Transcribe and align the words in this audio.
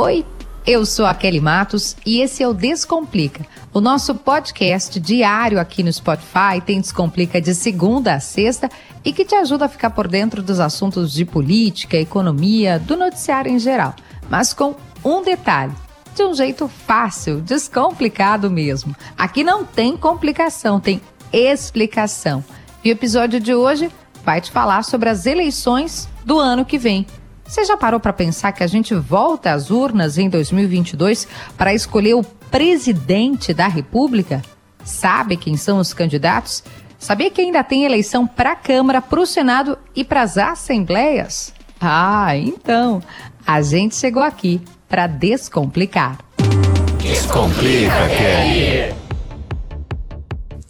Oi, 0.00 0.24
eu 0.64 0.86
sou 0.86 1.04
a 1.04 1.12
Kelly 1.12 1.40
Matos 1.40 1.96
e 2.06 2.20
esse 2.20 2.40
é 2.40 2.46
o 2.46 2.54
Descomplica, 2.54 3.44
o 3.74 3.80
nosso 3.80 4.14
podcast 4.14 5.00
diário 5.00 5.58
aqui 5.58 5.82
no 5.82 5.92
Spotify. 5.92 6.60
Tem 6.64 6.80
Descomplica 6.80 7.40
de 7.40 7.52
segunda 7.52 8.14
a 8.14 8.20
sexta 8.20 8.68
e 9.04 9.12
que 9.12 9.24
te 9.24 9.34
ajuda 9.34 9.64
a 9.64 9.68
ficar 9.68 9.90
por 9.90 10.06
dentro 10.06 10.40
dos 10.40 10.60
assuntos 10.60 11.12
de 11.12 11.24
política, 11.24 11.96
economia, 11.96 12.78
do 12.78 12.96
noticiário 12.96 13.50
em 13.50 13.58
geral. 13.58 13.92
Mas 14.30 14.54
com 14.54 14.76
um 15.04 15.20
detalhe 15.20 15.72
de 16.14 16.22
um 16.22 16.32
jeito 16.32 16.68
fácil, 16.68 17.40
descomplicado 17.40 18.48
mesmo. 18.48 18.94
Aqui 19.16 19.42
não 19.42 19.64
tem 19.64 19.96
complicação, 19.96 20.78
tem 20.78 21.00
explicação. 21.32 22.44
E 22.84 22.90
o 22.90 22.92
episódio 22.92 23.40
de 23.40 23.52
hoje 23.52 23.90
vai 24.24 24.40
te 24.40 24.52
falar 24.52 24.84
sobre 24.84 25.08
as 25.08 25.26
eleições 25.26 26.08
do 26.24 26.38
ano 26.38 26.64
que 26.64 26.78
vem. 26.78 27.04
Você 27.48 27.64
já 27.64 27.78
parou 27.78 27.98
para 27.98 28.12
pensar 28.12 28.52
que 28.52 28.62
a 28.62 28.66
gente 28.66 28.94
volta 28.94 29.52
às 29.52 29.70
urnas 29.70 30.18
em 30.18 30.28
2022 30.28 31.26
para 31.56 31.72
escolher 31.72 32.12
o 32.12 32.22
presidente 32.22 33.54
da 33.54 33.66
República? 33.66 34.42
Sabe 34.84 35.34
quem 35.34 35.56
são 35.56 35.78
os 35.78 35.94
candidatos? 35.94 36.62
Sabia 36.98 37.30
que 37.30 37.40
ainda 37.40 37.64
tem 37.64 37.84
eleição 37.84 38.26
para 38.26 38.52
a 38.52 38.56
Câmara, 38.56 39.00
para 39.00 39.20
o 39.20 39.26
Senado 39.26 39.78
e 39.96 40.04
para 40.04 40.20
as 40.20 40.36
assembleias? 40.36 41.54
Ah, 41.80 42.36
então, 42.36 43.02
a 43.46 43.62
gente 43.62 43.96
chegou 43.96 44.22
aqui 44.22 44.60
para 44.86 45.06
descomplicar. 45.06 46.18
Descomplica, 47.00 48.08
Kelly. 48.10 48.97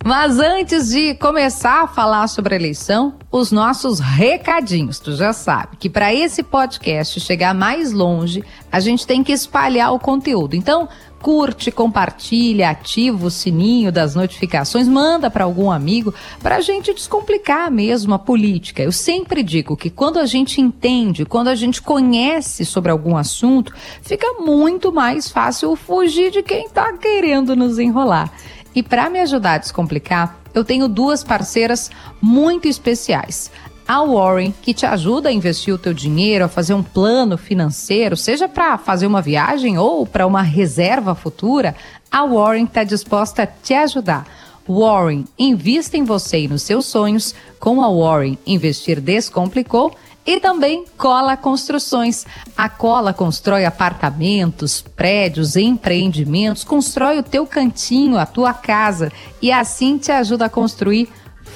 Mas 0.04 0.38
antes 0.38 0.90
de 0.90 1.14
começar 1.14 1.82
a 1.82 1.86
falar 1.88 2.28
sobre 2.28 2.54
a 2.54 2.56
eleição, 2.56 3.14
os 3.30 3.50
nossos 3.50 3.98
recadinhos. 3.98 4.98
Tu 4.98 5.14
já 5.14 5.32
sabe 5.32 5.76
que 5.76 5.90
para 5.90 6.14
esse 6.14 6.42
podcast 6.42 7.20
chegar 7.20 7.52
mais 7.52 7.92
longe, 7.92 8.42
a 8.70 8.80
gente 8.80 9.06
tem 9.06 9.24
que 9.24 9.32
espalhar 9.32 9.92
o 9.92 9.98
conteúdo. 9.98 10.54
Então, 10.54 10.88
curte, 11.20 11.70
compartilha, 11.70 12.70
ativa 12.70 13.26
o 13.26 13.30
sininho 13.30 13.90
das 13.90 14.14
notificações, 14.14 14.86
manda 14.86 15.28
para 15.28 15.44
algum 15.44 15.70
amigo 15.70 16.14
para 16.40 16.56
a 16.56 16.60
gente 16.60 16.94
descomplicar 16.94 17.70
mesmo 17.70 18.14
a 18.14 18.18
política. 18.18 18.82
Eu 18.82 18.92
sempre 18.92 19.42
digo 19.42 19.76
que 19.76 19.90
quando 19.90 20.18
a 20.18 20.26
gente 20.26 20.60
entende, 20.60 21.24
quando 21.24 21.48
a 21.48 21.54
gente 21.54 21.82
conhece 21.82 22.64
sobre 22.64 22.90
algum 22.90 23.16
assunto, 23.16 23.74
fica 24.00 24.34
muito 24.40 24.92
mais 24.92 25.28
fácil 25.28 25.74
fugir 25.74 26.30
de 26.30 26.42
quem 26.42 26.66
está 26.66 26.92
querendo 26.92 27.56
nos 27.56 27.78
enrolar. 27.78 28.32
E 28.74 28.82
para 28.82 29.10
me 29.10 29.20
ajudar 29.20 29.54
a 29.54 29.58
descomplicar, 29.58 30.36
eu 30.54 30.64
tenho 30.64 30.88
duas 30.88 31.24
parceiras 31.24 31.90
muito 32.20 32.68
especiais. 32.68 33.50
A 33.86 34.02
Warren, 34.02 34.52
que 34.60 34.74
te 34.74 34.84
ajuda 34.84 35.30
a 35.30 35.32
investir 35.32 35.72
o 35.72 35.78
teu 35.78 35.94
dinheiro, 35.94 36.44
a 36.44 36.48
fazer 36.48 36.74
um 36.74 36.82
plano 36.82 37.38
financeiro, 37.38 38.16
seja 38.16 38.46
para 38.46 38.76
fazer 38.76 39.06
uma 39.06 39.22
viagem 39.22 39.78
ou 39.78 40.06
para 40.06 40.26
uma 40.26 40.42
reserva 40.42 41.14
futura, 41.14 41.74
a 42.10 42.22
Warren 42.24 42.64
está 42.64 42.84
disposta 42.84 43.44
a 43.44 43.46
te 43.46 43.72
ajudar. 43.72 44.26
Warren, 44.68 45.24
invista 45.38 45.96
em 45.96 46.04
você 46.04 46.40
e 46.40 46.48
nos 46.48 46.62
seus 46.62 46.84
sonhos. 46.84 47.34
Com 47.58 47.82
a 47.82 47.88
Warren, 47.88 48.38
investir 48.46 49.00
descomplicou. 49.00 49.96
E 50.26 50.38
também 50.40 50.84
Cola 50.96 51.36
Construções. 51.36 52.26
A 52.56 52.68
Cola 52.68 53.12
constrói 53.12 53.64
apartamentos, 53.64 54.80
prédios, 54.80 55.56
empreendimentos, 55.56 56.64
constrói 56.64 57.18
o 57.18 57.22
teu 57.22 57.46
cantinho, 57.46 58.18
a 58.18 58.26
tua 58.26 58.52
casa 58.52 59.10
e 59.40 59.50
assim 59.50 59.96
te 59.96 60.12
ajuda 60.12 60.46
a 60.46 60.50
construir 60.50 61.08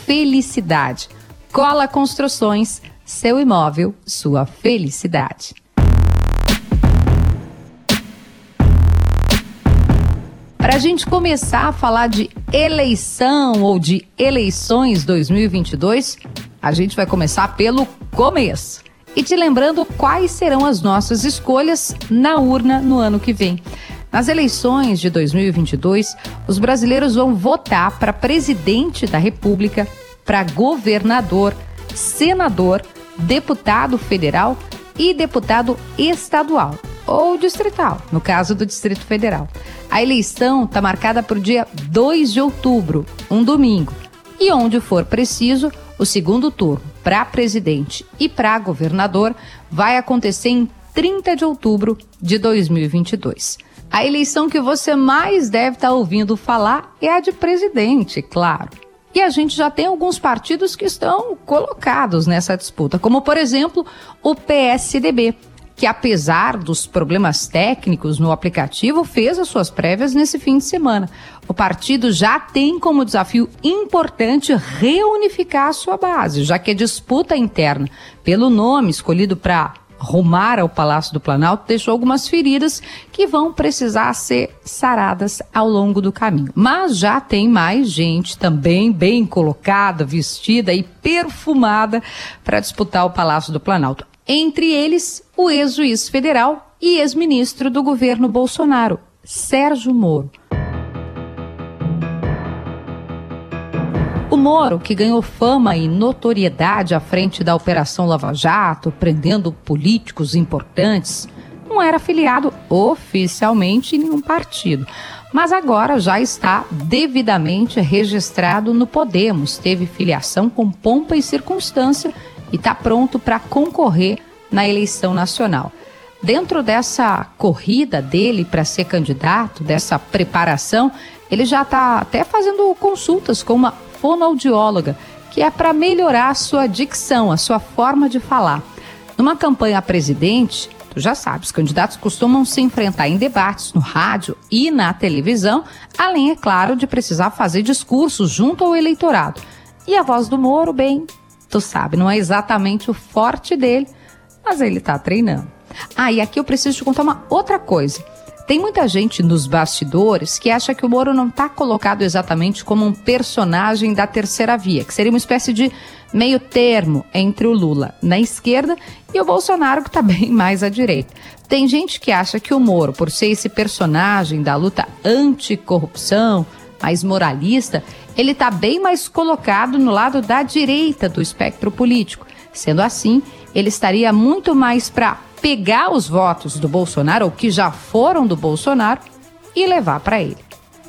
felicidade. 0.06 1.08
Cola 1.52 1.86
Construções, 1.86 2.80
seu 3.04 3.38
imóvel, 3.38 3.94
sua 4.06 4.46
felicidade. 4.46 5.61
Para 10.62 10.77
a 10.77 10.78
gente 10.78 11.05
começar 11.05 11.66
a 11.66 11.72
falar 11.72 12.06
de 12.06 12.30
eleição 12.52 13.64
ou 13.64 13.80
de 13.80 14.06
eleições 14.16 15.04
2022, 15.04 16.16
a 16.62 16.70
gente 16.70 16.94
vai 16.94 17.04
começar 17.04 17.56
pelo 17.56 17.84
começo. 18.12 18.81
E 19.16 19.25
te 19.25 19.34
lembrando 19.34 19.84
quais 19.84 20.31
serão 20.31 20.64
as 20.64 20.81
nossas 20.81 21.25
escolhas 21.25 21.97
na 22.09 22.38
urna 22.38 22.81
no 22.81 22.98
ano 22.98 23.19
que 23.19 23.32
vem. 23.32 23.60
Nas 24.12 24.28
eleições 24.28 25.00
de 25.00 25.10
2022, 25.10 26.16
os 26.47 26.60
brasileiros 26.60 27.16
vão 27.16 27.34
votar 27.34 27.98
para 27.98 28.12
presidente 28.12 29.04
da 29.04 29.19
República, 29.19 29.88
para 30.25 30.44
governador, 30.44 31.56
senador, 31.92 32.82
deputado 33.19 33.98
federal 33.98 34.56
e 34.97 35.12
deputado 35.12 35.76
estadual 35.98 36.78
ou 37.06 37.36
distrital, 37.36 38.00
no 38.10 38.20
caso 38.20 38.54
do 38.54 38.66
Distrito 38.66 39.04
Federal. 39.04 39.48
A 39.90 40.02
eleição 40.02 40.64
está 40.64 40.80
marcada 40.80 41.22
para 41.22 41.38
o 41.38 41.42
dia 41.42 41.66
2 41.90 42.32
de 42.32 42.40
outubro, 42.40 43.04
um 43.30 43.42
domingo, 43.42 43.92
e 44.40 44.50
onde 44.52 44.80
for 44.80 45.04
preciso, 45.04 45.70
o 45.98 46.04
segundo 46.04 46.50
turno 46.50 46.82
para 47.02 47.24
presidente 47.24 48.04
e 48.18 48.28
para 48.28 48.58
governador 48.58 49.34
vai 49.70 49.96
acontecer 49.96 50.50
em 50.50 50.68
30 50.94 51.36
de 51.36 51.44
outubro 51.44 51.98
de 52.20 52.38
2022. 52.38 53.58
A 53.90 54.06
eleição 54.06 54.48
que 54.48 54.60
você 54.60 54.96
mais 54.96 55.50
deve 55.50 55.76
estar 55.76 55.88
tá 55.88 55.94
ouvindo 55.94 56.36
falar 56.36 56.96
é 57.00 57.10
a 57.10 57.20
de 57.20 57.32
presidente, 57.32 58.22
claro. 58.22 58.70
E 59.14 59.20
a 59.20 59.28
gente 59.28 59.54
já 59.54 59.70
tem 59.70 59.86
alguns 59.86 60.19
partidos 60.19 60.74
que 60.74 60.86
estão 60.86 61.36
colocados 61.44 62.26
nessa 62.26 62.56
disputa, 62.56 62.98
como 62.98 63.20
por 63.20 63.36
exemplo 63.36 63.84
o 64.22 64.34
PSDB, 64.34 65.34
que 65.75 65.87
apesar 65.87 66.56
dos 66.56 66.87
problemas 66.87 67.47
técnicos 67.47 68.19
no 68.19 68.31
aplicativo, 68.31 69.05
fez 69.05 69.38
as 69.38 69.49
suas 69.49 69.71
prévias 69.71 70.15
nesse 70.15 70.38
fim 70.38 70.59
de 70.59 70.65
semana. 70.65 71.09
O 71.49 71.55
partido 71.55 72.12
já 72.12 72.38
tem 72.38 72.78
como 72.78 73.05
desafio 73.05 73.49
importante 73.62 74.55
reunificar 74.55 75.69
a 75.69 75.72
sua 75.72 75.97
base, 75.97 76.44
já 76.44 76.59
que 76.59 76.71
a 76.71 76.75
disputa 76.75 77.37
interna 77.37 77.88
pelo 78.22 78.49
nome 78.49 78.91
escolhido 78.91 79.37
para 79.37 79.75
rumar 80.03 80.59
ao 80.59 80.69
Palácio 80.69 81.12
do 81.12 81.21
Planalto 81.21 81.65
deixou 81.69 81.93
algumas 81.93 82.27
feridas 82.27 82.82
que 83.12 83.25
vão 83.25 83.53
precisar 83.53 84.12
ser 84.15 84.50
saradas 84.65 85.41
ao 85.55 85.69
longo 85.69 86.00
do 86.00 86.11
caminho. 86.11 86.50
Mas 86.55 86.99
já 86.99 87.21
tem 87.21 87.49
mais 87.49 87.88
gente 87.88 88.37
também 88.37 88.91
bem 88.91 89.25
colocada, 89.25 90.05
vestida 90.05 90.75
e 90.75 90.82
perfumada 90.82 92.03
para 92.43 92.59
disputar 92.59 93.06
o 93.06 93.11
Palácio 93.11 93.53
do 93.53 93.61
Planalto. 93.61 94.12
Entre 94.27 94.72
eles, 94.72 95.21
o 95.37 95.50
ex-juiz 95.50 96.09
federal 96.09 96.77
e 96.81 97.00
ex-ministro 97.00 97.69
do 97.69 97.83
governo 97.83 98.28
Bolsonaro, 98.28 99.00
Sérgio 99.25 99.93
Moro. 99.93 100.31
O 104.31 104.37
Moro, 104.37 104.78
que 104.78 104.94
ganhou 104.94 105.21
fama 105.21 105.77
e 105.77 105.88
notoriedade 105.88 106.94
à 106.94 107.00
frente 107.00 107.43
da 107.43 107.56
Operação 107.56 108.06
Lava 108.06 108.32
Jato, 108.32 108.93
prendendo 108.93 109.53
políticos 109.53 110.37
importantes, 110.37 111.28
não 111.69 111.82
era 111.82 111.97
afiliado 111.97 112.55
oficialmente 112.71 113.97
em 113.97 113.99
nenhum 113.99 114.21
partido, 114.21 114.87
mas 115.32 115.50
agora 115.50 115.99
já 115.99 116.21
está 116.21 116.65
devidamente 116.71 117.81
registrado 117.81 118.72
no 118.72 118.87
Podemos, 118.87 119.59
teve 119.59 119.84
filiação 119.84 120.49
com 120.49 120.71
pompa 120.71 121.16
e 121.16 121.22
circunstância 121.22 122.15
e 122.52 122.56
está 122.56 122.74
pronto 122.74 123.18
para 123.18 123.40
concorrer 123.40 124.18
na 124.50 124.68
eleição 124.68 125.14
nacional. 125.14 125.72
Dentro 126.22 126.62
dessa 126.62 127.26
corrida 127.36 128.00
dele 128.00 128.44
para 128.44 128.64
ser 128.64 128.84
candidato, 128.84 129.64
dessa 129.64 129.98
preparação, 129.98 130.92
ele 131.30 131.44
já 131.44 131.62
está 131.62 131.98
até 131.98 132.22
fazendo 132.22 132.74
consultas 132.78 133.42
com 133.42 133.54
uma 133.54 133.72
fonoaudióloga, 134.00 134.96
que 135.30 135.42
é 135.42 135.50
para 135.50 135.72
melhorar 135.72 136.28
a 136.28 136.34
sua 136.34 136.66
dicção, 136.66 137.32
a 137.32 137.36
sua 137.36 137.58
forma 137.58 138.08
de 138.08 138.20
falar. 138.20 138.62
Numa 139.16 139.34
campanha 139.34 139.78
a 139.78 139.82
presidente, 139.82 140.69
tu 140.90 141.00
já 141.00 141.14
sabe, 141.14 141.44
os 141.44 141.50
candidatos 141.50 141.96
costumam 141.96 142.44
se 142.44 142.60
enfrentar 142.60 143.08
em 143.08 143.16
debates 143.16 143.72
no 143.72 143.81
rádio 143.81 144.37
e 144.50 144.70
na 144.70 144.93
televisão, 144.93 145.64
além, 145.96 146.31
é 146.31 146.37
claro, 146.37 146.76
de 146.76 146.87
precisar 146.87 147.31
fazer 147.31 147.62
discursos 147.62 148.31
junto 148.31 148.62
ao 148.62 148.76
eleitorado. 148.76 149.40
E 149.88 149.96
a 149.96 150.02
voz 150.02 150.28
do 150.28 150.38
Moro, 150.38 150.72
bem, 150.72 151.06
tu 151.52 151.60
sabe, 151.60 151.99
não 151.99 152.10
é 152.10 152.16
exatamente 152.16 152.90
o 152.90 152.94
forte 152.94 153.54
dele, 153.54 153.87
mas 154.43 154.62
ele 154.62 154.78
está 154.78 154.99
treinando. 154.99 155.46
Ah, 155.94 156.10
e 156.10 156.19
aqui 156.19 156.40
eu 156.40 156.44
preciso 156.44 156.78
te 156.78 156.84
contar 156.84 157.02
uma 157.02 157.25
outra 157.28 157.58
coisa. 157.58 158.02
Tem 158.46 158.58
muita 158.58 158.88
gente 158.88 159.22
nos 159.22 159.46
bastidores 159.46 160.38
que 160.38 160.50
acha 160.50 160.75
que 160.75 160.84
o 160.84 160.88
Moro 160.88 161.12
não 161.12 161.28
está 161.28 161.50
colocado 161.50 162.02
exatamente 162.02 162.64
como 162.64 162.87
um 162.87 162.93
personagem 162.93 163.93
da 163.93 164.06
terceira 164.06 164.56
via, 164.56 164.82
que 164.82 164.94
seria 164.94 165.12
uma 165.12 165.19
espécie 165.19 165.52
de 165.52 165.70
meio 166.12 166.40
termo 166.40 167.04
entre 167.12 167.46
o 167.46 167.52
Lula 167.52 167.94
na 168.02 168.19
esquerda 168.19 168.75
e 169.12 169.20
o 169.20 169.25
Bolsonaro, 169.25 169.82
que 169.82 169.90
está 169.90 170.00
bem 170.02 170.31
mais 170.31 170.62
à 170.62 170.70
direita. 170.70 171.12
Tem 171.48 171.69
gente 171.69 172.00
que 172.00 172.10
acha 172.10 172.40
que 172.40 172.55
o 172.55 172.60
Moro, 172.60 172.94
por 172.94 173.10
ser 173.10 173.26
esse 173.26 173.50
personagem 173.50 174.43
da 174.43 174.56
luta 174.56 174.88
anticorrupção, 175.05 176.46
mais 176.82 177.05
moralista, 177.05 177.84
ele 178.17 178.32
está 178.32 178.50
bem 178.50 178.81
mais 178.81 179.09
colocado 179.09 179.79
no 179.79 179.91
lado 179.91 180.20
da 180.20 180.43
direita 180.43 181.09
do 181.09 181.23
espectro 181.23 181.70
político. 181.70 182.26
Sendo 182.53 182.81
assim, 182.81 183.23
ele 183.55 183.69
estaria 183.69 184.12
muito 184.12 184.55
mais 184.55 184.91
para 184.91 185.19
pegar 185.41 185.93
os 185.93 186.09
votos 186.09 186.59
do 186.59 186.69
Bolsonaro, 186.69 187.25
ou 187.26 187.31
que 187.31 187.50
já 187.50 187.70
foram 187.70 188.26
do 188.26 188.37
Bolsonaro, 188.37 189.00
e 189.55 189.67
levar 189.67 190.00
para 190.00 190.23
ele. 190.23 190.38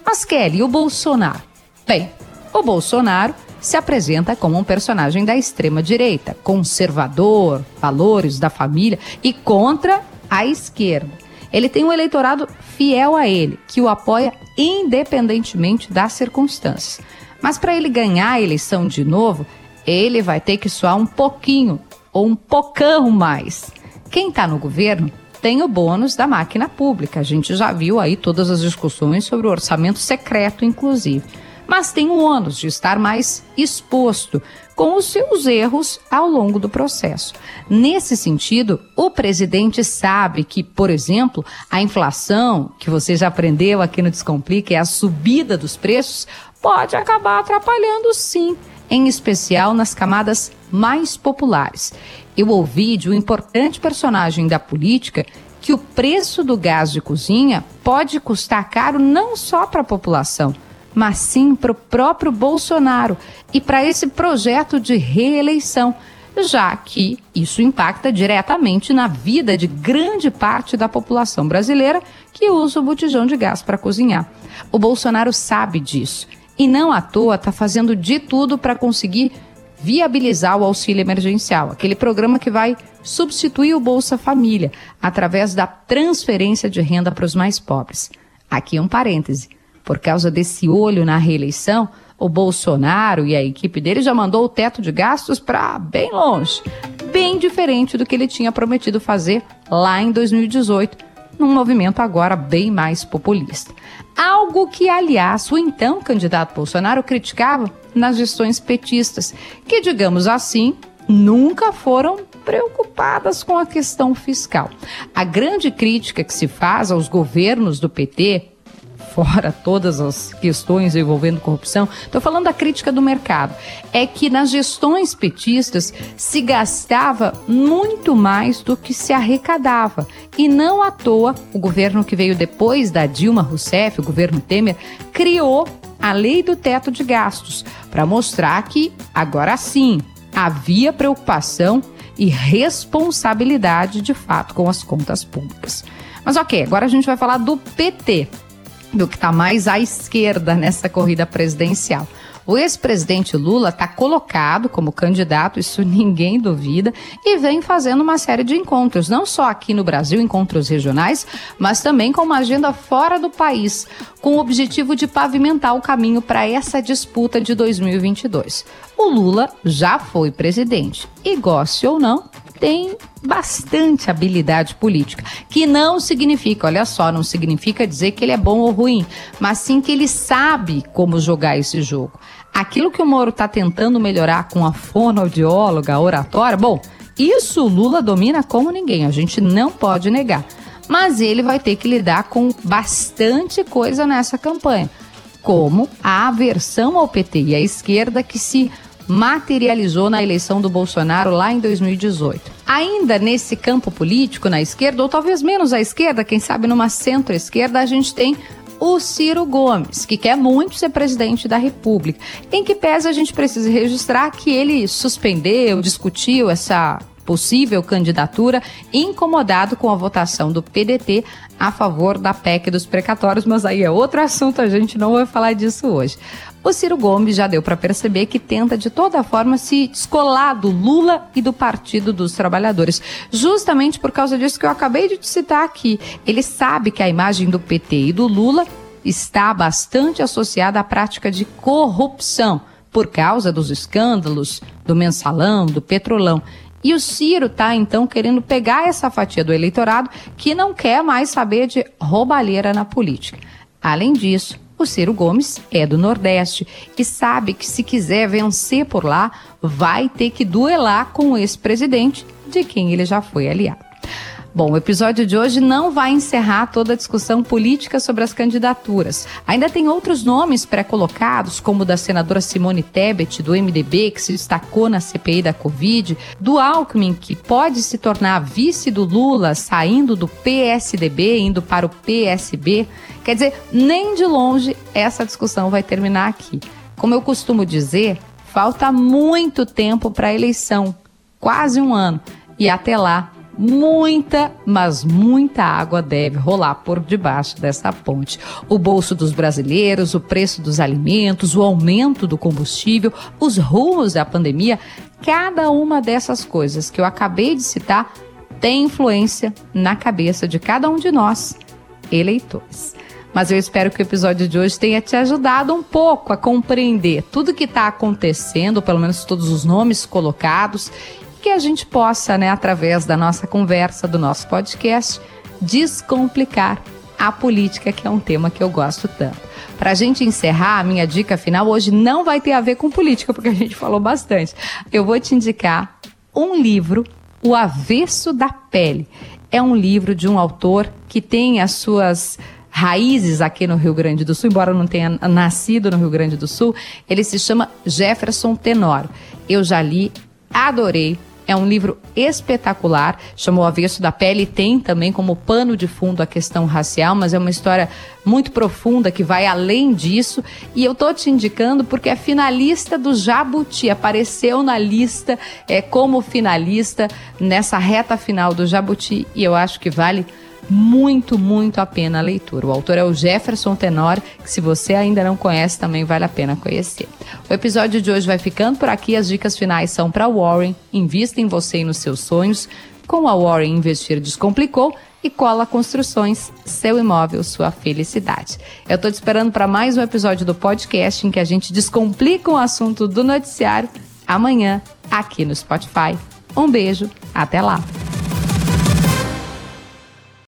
Mas 0.06 0.24
Kelly, 0.24 0.62
o 0.62 0.68
Bolsonaro? 0.68 1.42
Bem, 1.88 2.12
o 2.54 2.62
Bolsonaro 2.62 3.34
se 3.60 3.78
apresenta 3.78 4.36
como 4.36 4.58
um 4.58 4.64
personagem 4.64 5.26
da 5.26 5.36
extrema-direita, 5.36 6.38
conservador, 6.44 7.64
valores 7.82 8.38
da 8.38 8.50
família 8.50 9.00
e 9.24 9.34
contra 9.34 10.02
a 10.30 10.46
esquerda. 10.46 11.23
Ele 11.54 11.70
tem 11.70 11.86
um 11.86 11.94
eleitorado 11.94 12.48
fiel 12.76 13.16
a 13.16 13.28
ele, 13.28 13.60
que 13.68 13.80
o 13.80 13.88
apoia 13.88 14.34
independentemente 14.58 15.94
das 15.94 16.14
circunstâncias. 16.14 17.00
Mas 17.42 17.60
para 17.60 17.76
ele 17.76 17.90
ganhar 17.90 18.32
a 18.32 18.42
eleição 18.42 18.88
de 18.88 19.04
novo, 19.04 19.46
ele 19.86 20.22
vai 20.22 20.42
ter 20.42 20.58
que 20.58 20.68
soar 20.68 20.98
um 20.98 21.06
pouquinho 21.06 21.80
ou 22.12 22.26
um 22.26 22.36
pocão 22.36 23.12
mais. 23.12 23.72
Quem 24.10 24.30
está 24.30 24.48
no 24.48 24.58
governo 24.58 25.12
tem 25.42 25.62
o 25.62 25.68
bônus 25.68 26.16
da 26.16 26.26
máquina 26.26 26.68
pública. 26.68 27.20
A 27.20 27.24
gente 27.24 27.56
já 27.56 27.72
viu 27.72 28.00
aí 28.00 28.16
todas 28.16 28.50
as 28.50 28.62
discussões 28.62 29.26
sobre 29.26 29.46
o 29.46 29.52
orçamento 29.52 30.00
secreto, 30.00 30.66
inclusive 30.66 31.24
mas 31.68 31.92
tem 31.92 32.10
o 32.10 32.22
ônus 32.22 32.58
de 32.58 32.68
estar 32.68 33.00
mais 33.00 33.44
exposto 33.58 34.42
com 34.76 34.98
os 34.98 35.06
seus 35.06 35.46
erros 35.46 36.00
ao 36.10 36.28
longo 36.28 36.60
do 36.60 36.68
processo. 36.68 37.34
Nesse 37.70 38.18
sentido, 38.18 38.80
o 38.96 39.10
presidente 39.10 39.84
sabe 39.84 40.44
que, 40.44 40.64
por 40.64 40.90
exemplo, 40.90 41.46
a 41.70 41.82
inflação, 41.82 42.72
que 42.80 42.90
você 42.90 43.16
já 43.16 43.28
aprendeu 43.28 43.82
aqui 43.82 44.02
no 44.02 44.10
Descomplica, 44.10 44.74
é 44.74 44.78
a 44.78 44.86
subida 44.86 45.58
dos 45.58 45.78
preços, 45.78 46.28
pode 46.62 46.96
acabar 46.96 47.40
atrapalhando 47.40 48.14
sim, 48.14 48.58
em 48.90 49.08
especial 49.08 49.74
nas 49.74 49.94
camadas 49.94 50.52
mais 50.72 51.16
populares. 51.16 51.94
Eu 52.36 52.50
ouvi 52.50 52.98
de 52.98 53.10
um 53.10 53.14
importante 53.14 53.80
personagem 53.80 54.48
da 54.48 54.58
política 54.58 55.26
que 55.62 55.72
o 55.72 55.78
preço 55.78 56.44
do 56.44 56.58
gás 56.58 56.92
de 56.92 57.00
cozinha 57.00 57.64
pode 57.84 58.20
custar 58.20 58.70
caro 58.70 59.00
não 59.00 59.38
só 59.38 59.66
para 59.66 59.82
a 59.82 59.86
população, 59.86 60.54
mas 60.94 61.18
sim 61.18 61.56
para 61.56 61.72
o 61.72 61.76
próprio 61.76 62.32
Bolsonaro 62.32 63.18
e 63.54 63.60
para 63.60 63.84
esse 63.84 64.08
projeto 64.08 64.80
de 64.80 64.96
reeleição, 64.96 65.96
já 66.38 66.76
que 66.76 67.20
isso 67.34 67.62
impacta 67.62 68.12
diretamente 68.12 68.94
na 68.94 69.08
vida 69.08 69.58
de 69.58 69.68
grande 69.68 70.32
parte 70.32 70.76
da 70.76 70.90
população 70.90 71.48
brasileira 71.48 72.02
que 72.32 72.50
usa 72.50 72.80
o 72.80 72.84
botijão 72.84 73.26
de 73.26 73.38
gás 73.38 73.62
para 73.62 73.78
cozinhar. 73.78 74.30
O 74.72 74.80
Bolsonaro 74.80 75.32
sabe 75.32 75.80
disso 75.80 76.28
e 76.58 76.68
não 76.68 76.92
à 76.92 77.02
toa 77.02 77.36
está 77.36 77.52
fazendo 77.52 77.96
de 77.96 78.20
tudo 78.20 78.58
para 78.58 78.76
conseguir 78.76 79.32
viabilizar 79.84 80.58
o 80.58 80.64
auxílio 80.64 81.02
emergencial, 81.02 81.70
aquele 81.70 81.94
programa 81.94 82.40
que 82.40 82.50
vai 82.50 82.78
substituir 83.04 83.74
o 83.74 83.82
Bolsa 83.82 84.18
Família 84.18 84.72
através 85.02 85.54
da 85.54 85.68
transferência 85.68 86.70
de 86.70 86.82
renda 86.82 87.12
para 87.12 87.26
os 87.26 87.36
mais 87.36 87.60
pobres. 87.60 88.10
Aqui 88.50 88.80
um 88.80 88.88
parêntese. 88.88 89.50
Por 89.84 90.00
causa 90.00 90.32
desse 90.32 90.70
olho 90.70 91.06
na 91.06 91.18
reeleição, 91.18 91.90
o 92.18 92.30
Bolsonaro 92.30 93.26
e 93.26 93.36
a 93.36 93.44
equipe 93.44 93.82
dele 93.82 94.02
já 94.02 94.14
mandou 94.14 94.46
o 94.46 94.50
teto 94.50 94.82
de 94.82 94.92
gastos 94.92 95.40
para 95.40 95.78
bem 95.78 96.12
longe, 96.12 96.62
bem 97.12 97.38
diferente 97.38 97.98
do 97.98 98.06
que 98.06 98.16
ele 98.16 98.28
tinha 98.28 98.52
prometido 98.52 99.00
fazer 99.00 99.44
lá 99.70 100.02
em 100.02 100.12
2018, 100.12 100.98
num 101.38 101.54
movimento 101.54 102.00
agora 102.00 102.36
bem 102.36 102.72
mais 102.72 103.04
populista. 103.04 103.74
Algo 104.16 104.68
que, 104.68 104.88
aliás, 104.88 105.52
o 105.52 105.58
então 105.58 106.02
candidato 106.02 106.56
Bolsonaro 106.56 107.04
criticava 107.04 107.70
nas 107.94 108.16
gestões 108.16 108.60
petistas, 108.60 109.34
que, 109.68 109.82
digamos 109.82 110.28
assim, 110.28 110.78
nunca 111.08 111.74
foram 111.74 112.20
preocupadas 112.46 113.44
com 113.44 113.58
a 113.58 113.66
questão 113.66 114.14
fiscal. 114.14 114.70
A 115.14 115.24
grande 115.24 115.72
crítica 115.72 116.24
que 116.24 116.34
se 116.34 116.48
faz 116.48 116.92
aos 116.92 117.08
governos 117.08 117.80
do 117.80 117.90
PT 117.90 118.53
fora 119.14 119.52
todas 119.52 120.00
as 120.00 120.34
questões 120.34 120.96
envolvendo 120.96 121.40
corrupção, 121.40 121.88
estou 122.04 122.20
falando 122.20 122.46
da 122.46 122.54
crítica 122.54 122.92
do 122.92 123.02
mercado, 123.02 123.56
é 123.92 124.08
que 124.08 124.30
nas 124.30 124.50
gestões 124.50 125.14
petistas 125.14 125.94
se 126.18 126.42
gastava 126.42 127.34
muito 127.48 128.16
mais 128.16 128.62
do 128.62 128.76
que 128.76 128.94
se 128.94 129.14
arrecadava. 129.14 130.08
E 130.38 130.48
não 130.48 130.82
à 130.82 130.90
toa, 130.90 131.36
o 131.54 131.60
governo 131.60 132.04
que 132.04 132.16
veio 132.16 132.36
depois 132.36 132.90
da 132.90 133.06
Dilma 133.06 133.44
Rousseff, 133.44 134.00
o 134.00 134.04
governo 134.04 134.40
Temer, 134.40 134.76
criou 135.12 135.68
a 136.02 136.12
lei 136.12 136.42
do 136.42 136.56
teto 136.56 136.92
de 136.92 137.04
gastos 137.04 137.64
para 137.92 138.06
mostrar 138.06 138.62
que, 138.64 138.92
agora 139.14 139.56
sim, 139.58 140.02
havia 140.36 140.92
preocupação 140.92 141.82
e 142.18 142.26
responsabilidade 142.26 144.02
de 144.02 144.14
fato 144.14 144.54
com 144.54 144.68
as 144.68 144.84
contas 144.84 145.24
públicas. 145.24 145.84
Mas 146.26 146.36
ok, 146.36 146.64
agora 146.64 146.86
a 146.86 146.90
gente 146.90 147.06
vai 147.06 147.18
falar 147.18 147.38
do 147.38 147.58
PT 147.58 148.28
do 148.94 149.08
que 149.08 149.16
está 149.16 149.32
mais 149.32 149.68
à 149.68 149.80
esquerda 149.80 150.56
nessa 150.56 150.88
corrida 150.88 151.26
presidencial. 151.26 152.08
O 152.46 152.58
ex-presidente 152.58 153.38
Lula 153.38 153.70
está 153.70 153.88
colocado 153.88 154.68
como 154.68 154.92
candidato, 154.92 155.60
isso 155.60 155.82
ninguém 155.84 156.40
duvida, 156.40 156.94
e 157.24 157.38
vem 157.38 157.62
fazendo 157.62 158.02
uma 158.02 158.18
série 158.18 158.44
de 158.44 158.56
encontros, 158.56 159.08
não 159.08 159.26
só 159.26 159.50
aqui 159.50 159.74
no 159.74 159.84
Brasil, 159.84 160.20
encontros 160.20 160.68
regionais, 160.68 161.26
mas 161.58 161.82
também 161.82 162.12
com 162.12 162.22
uma 162.22 162.40
agenda 162.40 162.74
fora 162.74 163.18
do 163.18 163.30
país, 163.30 163.88
com 164.22 164.36
o 164.36 164.40
objetivo 164.40 164.96
de 164.96 165.08
pavimentar 165.08 165.76
o 165.76 165.82
caminho 165.82 166.22
para 166.22 166.48
essa 166.48 166.82
disputa 166.82 167.40
de 167.40 167.56
2022. 167.56 168.66
O 168.98 169.10
Lula 169.10 169.50
já 169.64 169.98
foi 169.98 170.30
presidente, 170.30 171.08
e 171.24 171.36
goste 171.38 171.88
ou 171.88 171.98
não, 171.98 172.26
tem 172.64 172.96
bastante 173.22 174.10
habilidade 174.10 174.76
política, 174.76 175.22
que 175.50 175.68
não 175.68 176.00
significa, 176.00 176.68
olha 176.68 176.86
só, 176.86 177.12
não 177.12 177.22
significa 177.22 177.86
dizer 177.86 178.12
que 178.12 178.24
ele 178.24 178.32
é 178.32 178.38
bom 178.38 178.60
ou 178.60 178.72
ruim, 178.72 179.06
mas 179.38 179.58
sim 179.58 179.82
que 179.82 179.92
ele 179.92 180.08
sabe 180.08 180.82
como 180.94 181.20
jogar 181.20 181.58
esse 181.58 181.82
jogo. 181.82 182.14
Aquilo 182.54 182.90
que 182.90 183.02
o 183.02 183.06
Moro 183.06 183.32
está 183.32 183.50
tentando 183.50 184.00
melhorar 184.00 184.48
com 184.48 184.66
a 184.66 184.72
fonoaudióloga, 184.72 185.94
a 185.94 186.00
oratória, 186.00 186.56
bom, 186.56 186.80
isso 187.20 187.66
o 187.66 187.68
Lula 187.68 188.02
domina 188.02 188.42
como 188.42 188.72
ninguém, 188.72 189.06
a 189.06 189.12
gente 189.12 189.42
não 189.42 189.70
pode 189.70 190.10
negar. 190.10 190.46
Mas 190.88 191.20
ele 191.20 191.44
vai 191.44 191.60
ter 191.60 191.76
que 191.76 191.90
lidar 191.90 192.30
com 192.30 192.50
bastante 192.64 193.62
coisa 193.66 194.08
nessa 194.08 194.38
campanha, 194.38 194.90
como 195.42 195.90
a 196.02 196.30
aversão 196.30 196.98
ao 196.98 197.10
PT 197.10 197.42
e 197.42 197.56
à 197.56 197.60
esquerda 197.60 198.24
que 198.24 198.40
se 198.40 198.72
materializou 199.06 200.10
na 200.10 200.24
eleição 200.24 200.62
do 200.62 200.70
Bolsonaro 200.70 201.32
lá 201.32 201.52
em 201.52 201.60
2018. 201.60 202.53
Ainda 202.66 203.20
nesse 203.20 203.56
campo 203.56 203.92
político, 203.92 204.50
na 204.50 204.62
esquerda, 204.62 205.04
ou 205.04 205.10
talvez 205.10 205.42
menos 205.42 205.74
à 205.74 205.80
esquerda, 205.80 206.24
quem 206.24 206.40
sabe 206.40 206.68
numa 206.68 206.90
centro-esquerda, 206.90 207.80
a 207.80 207.86
gente 207.86 208.14
tem 208.16 208.38
o 208.80 209.00
Ciro 209.00 209.46
Gomes, 209.46 210.06
que 210.06 210.18
quer 210.18 210.36
muito 210.36 210.76
ser 210.76 210.90
presidente 210.90 211.48
da 211.48 211.58
República. 211.58 212.20
Em 212.52 212.64
que 212.64 212.76
pese 212.76 213.08
a 213.08 213.14
gente 213.14 213.34
precisa 213.34 213.70
registrar 213.70 214.30
que 214.32 214.52
ele 214.52 214.88
suspendeu, 214.88 215.82
discutiu 215.82 216.50
essa 216.50 217.00
possível 217.26 217.82
candidatura, 217.82 218.62
incomodado 218.92 219.76
com 219.76 219.90
a 219.90 219.96
votação 219.96 220.52
do 220.52 220.62
PDT 220.62 221.24
a 221.60 221.72
favor 221.72 222.18
da 222.18 222.34
PEC 222.34 222.70
dos 222.70 222.86
precatórios, 222.86 223.46
mas 223.46 223.66
aí 223.66 223.84
é 223.84 223.90
outro 223.90 224.22
assunto, 224.22 224.62
a 224.62 224.68
gente 224.68 224.98
não 224.98 225.14
vai 225.14 225.26
falar 225.26 225.54
disso 225.54 225.88
hoje. 225.88 226.18
O 226.64 226.72
Ciro 226.72 226.98
Gomes 226.98 227.36
já 227.36 227.46
deu 227.46 227.62
para 227.62 227.76
perceber 227.76 228.26
que 228.26 228.40
tenta 228.40 228.78
de 228.78 228.90
toda 228.90 229.24
forma 229.24 229.58
se 229.58 229.88
descolar 229.88 230.54
do 230.54 230.70
Lula 230.70 231.30
e 231.36 231.42
do 231.42 231.52
Partido 231.52 232.14
dos 232.14 232.34
Trabalhadores, 232.34 233.02
justamente 233.32 234.00
por 234.00 234.12
causa 234.12 234.38
disso 234.38 234.60
que 234.60 234.66
eu 234.66 234.70
acabei 234.70 235.10
de 235.10 235.18
te 235.18 235.28
citar 235.28 235.66
aqui. 235.66 236.00
Ele 236.26 236.42
sabe 236.42 236.90
que 236.90 237.04
a 237.04 237.10
imagem 237.10 237.50
do 237.50 237.60
PT 237.60 238.08
e 238.08 238.14
do 238.14 238.28
Lula 238.28 238.66
está 239.04 239.54
bastante 239.54 240.22
associada 240.22 240.80
à 240.80 240.84
prática 240.84 241.30
de 241.30 241.44
corrupção 241.44 242.62
por 242.94 243.08
causa 243.08 243.52
dos 243.52 243.70
escândalos 243.72 244.62
do 244.86 244.96
mensalão, 244.96 245.66
do 245.66 245.82
petrolão. 245.82 246.42
E 246.84 246.94
o 246.94 247.00
Ciro 247.00 247.46
está 247.46 247.74
então 247.74 248.06
querendo 248.06 248.42
pegar 248.42 248.88
essa 248.88 249.10
fatia 249.10 249.44
do 249.44 249.54
eleitorado 249.54 250.10
que 250.36 250.54
não 250.54 250.74
quer 250.74 251.02
mais 251.02 251.30
saber 251.30 251.68
de 251.68 251.86
roubalheira 252.00 252.74
na 252.74 252.84
política. 252.84 253.40
Além 253.82 254.14
disso, 254.14 254.60
o 254.78 254.86
Ciro 254.86 255.14
Gomes 255.14 255.62
é 255.72 255.86
do 255.86 255.98
Nordeste 255.98 256.68
e 256.98 257.06
sabe 257.06 257.54
que 257.54 257.66
se 257.66 257.84
quiser 257.84 258.28
vencer 258.28 258.86
por 258.86 259.06
lá, 259.06 259.32
vai 259.62 260.10
ter 260.10 260.30
que 260.30 260.44
duelar 260.44 261.12
com 261.14 261.32
o 261.32 261.38
ex-presidente, 261.38 262.26
de 262.48 262.64
quem 262.64 262.92
ele 262.92 263.06
já 263.06 263.22
foi 263.22 263.48
aliado. 263.48 263.93
Bom, 264.56 264.74
o 264.74 264.78
episódio 264.78 265.26
de 265.26 265.36
hoje 265.36 265.60
não 265.60 265.90
vai 265.90 266.12
encerrar 266.12 266.68
toda 266.68 266.94
a 266.94 266.96
discussão 266.96 267.42
política 267.42 268.00
sobre 268.00 268.24
as 268.24 268.34
candidaturas. 268.34 269.28
Ainda 269.48 269.68
tem 269.68 269.88
outros 269.88 270.24
nomes 270.24 270.64
pré-colocados, 270.64 271.60
como 271.60 271.82
o 271.82 271.86
da 271.86 271.98
senadora 271.98 272.40
Simone 272.40 272.84
Tebet, 272.84 273.42
do 273.42 273.54
MDB, 273.54 274.12
que 274.12 274.22
se 274.22 274.32
destacou 274.32 274.90
na 274.90 275.00
CPI 275.00 275.42
da 275.42 275.54
Covid, 275.54 276.16
do 276.40 276.60
Alckmin, 276.60 277.16
que 277.16 277.36
pode 277.36 277.82
se 277.82 277.98
tornar 277.98 278.42
vice 278.42 278.92
do 278.92 279.04
Lula, 279.04 279.56
saindo 279.56 280.16
do 280.16 280.28
PSDB, 280.28 281.40
indo 281.40 281.60
para 281.60 281.88
o 281.88 281.90
PSB. 281.90 282.88
Quer 283.24 283.34
dizer, 283.34 283.60
nem 283.72 284.14
de 284.14 284.24
longe 284.24 284.78
essa 284.94 285.26
discussão 285.26 285.72
vai 285.72 285.82
terminar 285.82 286.30
aqui. 286.30 286.60
Como 286.96 287.16
eu 287.16 287.24
costumo 287.24 287.66
dizer, 287.66 288.20
falta 288.54 288.92
muito 288.92 289.66
tempo 289.66 290.12
para 290.12 290.28
a 290.28 290.34
eleição 290.34 290.94
quase 291.40 291.82
um 291.82 291.92
ano. 291.92 292.22
E 292.60 292.70
até 292.70 292.96
lá, 292.96 293.34
muita, 293.58 294.52
mas 294.66 295.04
muita 295.04 295.64
água 295.64 296.02
deve 296.02 296.38
rolar 296.38 296.76
por 296.76 297.00
debaixo 297.00 297.60
dessa 297.60 297.92
ponte. 297.92 298.40
O 298.68 298.78
bolso 298.78 299.14
dos 299.14 299.32
brasileiros, 299.32 300.14
o 300.14 300.20
preço 300.20 300.62
dos 300.62 300.80
alimentos, 300.80 301.56
o 301.56 301.62
aumento 301.62 302.26
do 302.28 302.38
combustível, 302.38 303.14
os 303.40 303.58
rumos 303.58 304.14
da 304.14 304.26
pandemia, 304.26 304.80
cada 305.24 305.70
uma 305.70 306.02
dessas 306.02 306.44
coisas 306.44 306.90
que 306.90 307.00
eu 307.00 307.06
acabei 307.06 307.56
de 307.56 307.64
citar 307.64 308.14
tem 308.60 308.84
influência 308.84 309.54
na 309.74 309.96
cabeça 309.96 310.48
de 310.48 310.58
cada 310.58 310.90
um 310.90 310.96
de 310.96 311.12
nós, 311.12 311.58
eleitores. 312.12 312.96
Mas 313.34 313.50
eu 313.52 313.58
espero 313.58 313.90
que 313.90 314.00
o 314.00 314.04
episódio 314.04 314.48
de 314.48 314.60
hoje 314.60 314.80
tenha 314.80 315.02
te 315.02 315.16
ajudado 315.16 315.74
um 315.74 315.82
pouco 315.82 316.32
a 316.32 316.38
compreender 316.38 317.24
tudo 317.24 317.54
que 317.54 317.64
está 317.64 317.88
acontecendo, 317.88 318.82
pelo 318.82 319.00
menos 319.00 319.26
todos 319.26 319.50
os 319.50 319.66
nomes 319.66 320.06
colocados, 320.06 320.92
que 321.44 321.50
a 321.50 321.60
gente 321.60 321.86
possa, 321.86 322.38
né, 322.38 322.50
através 322.50 323.04
da 323.04 323.18
nossa 323.18 323.46
conversa, 323.46 324.08
do 324.08 324.18
nosso 324.18 324.48
podcast, 324.48 325.20
descomplicar 325.60 326.82
a 327.20 327.34
política, 327.34 327.92
que 327.92 328.08
é 328.08 328.10
um 328.10 328.20
tema 328.20 328.50
que 328.50 328.64
eu 328.64 328.70
gosto 328.70 329.10
tanto. 329.10 329.38
Para 329.78 329.92
a 329.92 329.94
gente 329.94 330.24
encerrar, 330.24 330.80
a 330.80 330.84
minha 330.86 331.06
dica 331.06 331.36
final 331.36 331.68
hoje 331.68 331.92
não 331.92 332.24
vai 332.24 332.40
ter 332.40 332.54
a 332.54 332.62
ver 332.62 332.76
com 332.76 332.90
política, 332.90 333.34
porque 333.34 333.50
a 333.50 333.54
gente 333.54 333.76
falou 333.76 334.00
bastante. 334.00 334.56
Eu 334.90 335.04
vou 335.04 335.20
te 335.20 335.36
indicar 335.36 336.00
um 336.34 336.56
livro, 336.56 337.04
O 337.44 337.54
Avesso 337.54 338.32
da 338.32 338.48
Pele. 338.48 339.06
É 339.52 339.62
um 339.62 339.76
livro 339.76 340.16
de 340.16 340.30
um 340.30 340.40
autor 340.40 340.90
que 341.10 341.22
tem 341.22 341.60
as 341.60 341.72
suas 341.72 342.40
raízes 342.70 343.42
aqui 343.42 343.68
no 343.68 343.76
Rio 343.76 343.94
Grande 343.94 344.24
do 344.24 344.34
Sul, 344.34 344.50
embora 344.50 344.74
não 344.74 344.88
tenha 344.88 345.10
nascido 345.28 345.92
no 345.92 345.98
Rio 345.98 346.10
Grande 346.10 346.38
do 346.38 346.48
Sul. 346.48 346.74
Ele 347.10 347.24
se 347.24 347.38
chama 347.38 347.70
Jefferson 347.86 348.56
Tenório. 348.56 349.10
Eu 349.50 349.62
já 349.62 349.82
li, 349.82 350.10
adorei 350.50 351.20
é 351.48 351.56
um 351.56 351.68
livro 351.68 351.98
espetacular, 352.16 353.20
chamou 353.36 353.66
Avesso 353.66 354.02
da 354.02 354.12
Pele, 354.12 354.46
tem 354.46 354.80
também 354.80 355.12
como 355.12 355.36
pano 355.36 355.76
de 355.76 355.88
fundo 355.88 356.22
a 356.22 356.26
questão 356.26 356.66
racial, 356.66 357.16
mas 357.16 357.34
é 357.34 357.38
uma 357.38 357.50
história 357.50 357.90
muito 358.26 358.52
profunda 358.52 359.12
que 359.12 359.24
vai 359.24 359.46
além 359.46 359.94
disso. 359.94 360.44
E 360.76 360.84
eu 360.84 360.96
tô 360.96 361.14
te 361.14 361.30
indicando 361.30 361.84
porque 361.84 362.10
é 362.10 362.16
finalista 362.16 362.98
do 362.98 363.14
Jabuti, 363.14 363.90
apareceu 363.90 364.64
na 364.64 364.78
lista 364.78 365.38
é, 365.68 365.82
como 365.82 366.22
finalista 366.22 367.08
nessa 367.40 367.78
reta 367.78 368.18
final 368.18 368.54
do 368.54 368.66
Jabuti 368.66 369.28
e 369.36 369.44
eu 369.44 369.56
acho 369.56 369.80
que 369.80 369.90
vale 369.90 370.26
muito, 370.70 371.38
muito 371.38 371.80
a 371.80 371.86
pena 371.86 372.20
a 372.20 372.22
leitura. 372.22 372.68
O 372.68 372.72
autor 372.72 372.98
é 372.98 373.04
o 373.04 373.14
Jefferson 373.14 373.76
Tenor, 373.76 374.22
que 374.22 374.50
se 374.50 374.62
você 374.62 374.94
ainda 374.94 375.24
não 375.24 375.36
conhece, 375.36 375.80
também 375.80 376.04
vale 376.04 376.26
a 376.26 376.30
pena 376.30 376.56
conhecer. 376.56 377.08
O 377.50 377.54
episódio 377.54 378.02
de 378.02 378.12
hoje 378.12 378.28
vai 378.28 378.38
ficando 378.38 378.78
por 378.78 378.90
aqui. 378.90 379.16
As 379.16 379.28
dicas 379.28 379.58
finais 379.58 379.92
são 379.92 380.10
para 380.10 380.28
Warren. 380.28 380.76
Invista 380.92 381.42
em 381.42 381.48
você 381.48 381.80
e 381.80 381.84
nos 381.84 381.98
seus 381.98 382.20
sonhos. 382.20 382.68
Com 383.08 383.28
a 383.28 383.36
Warren 383.36 383.76
Investir 383.76 384.20
Descomplicou 384.20 384.96
e 385.24 385.30
Cola 385.30 385.66
Construções, 385.66 386.52
seu 386.66 387.00
imóvel, 387.00 387.44
sua 387.44 387.72
felicidade. 387.72 388.58
Eu 388.88 388.96
estou 388.96 389.10
te 389.10 389.16
esperando 389.16 389.52
para 389.52 389.68
mais 389.68 389.98
um 389.98 390.02
episódio 390.02 390.46
do 390.46 390.54
podcast 390.54 391.26
em 391.26 391.32
que 391.32 391.40
a 391.40 391.46
gente 391.46 391.72
descomplica 391.72 392.52
o 392.52 392.58
assunto 392.58 393.08
do 393.08 393.24
noticiário 393.24 393.90
amanhã 394.28 394.82
aqui 395.10 395.46
no 395.46 395.56
Spotify. 395.56 396.18
Um 396.56 396.70
beijo, 396.70 397.10
até 397.34 397.62
lá! 397.62 397.82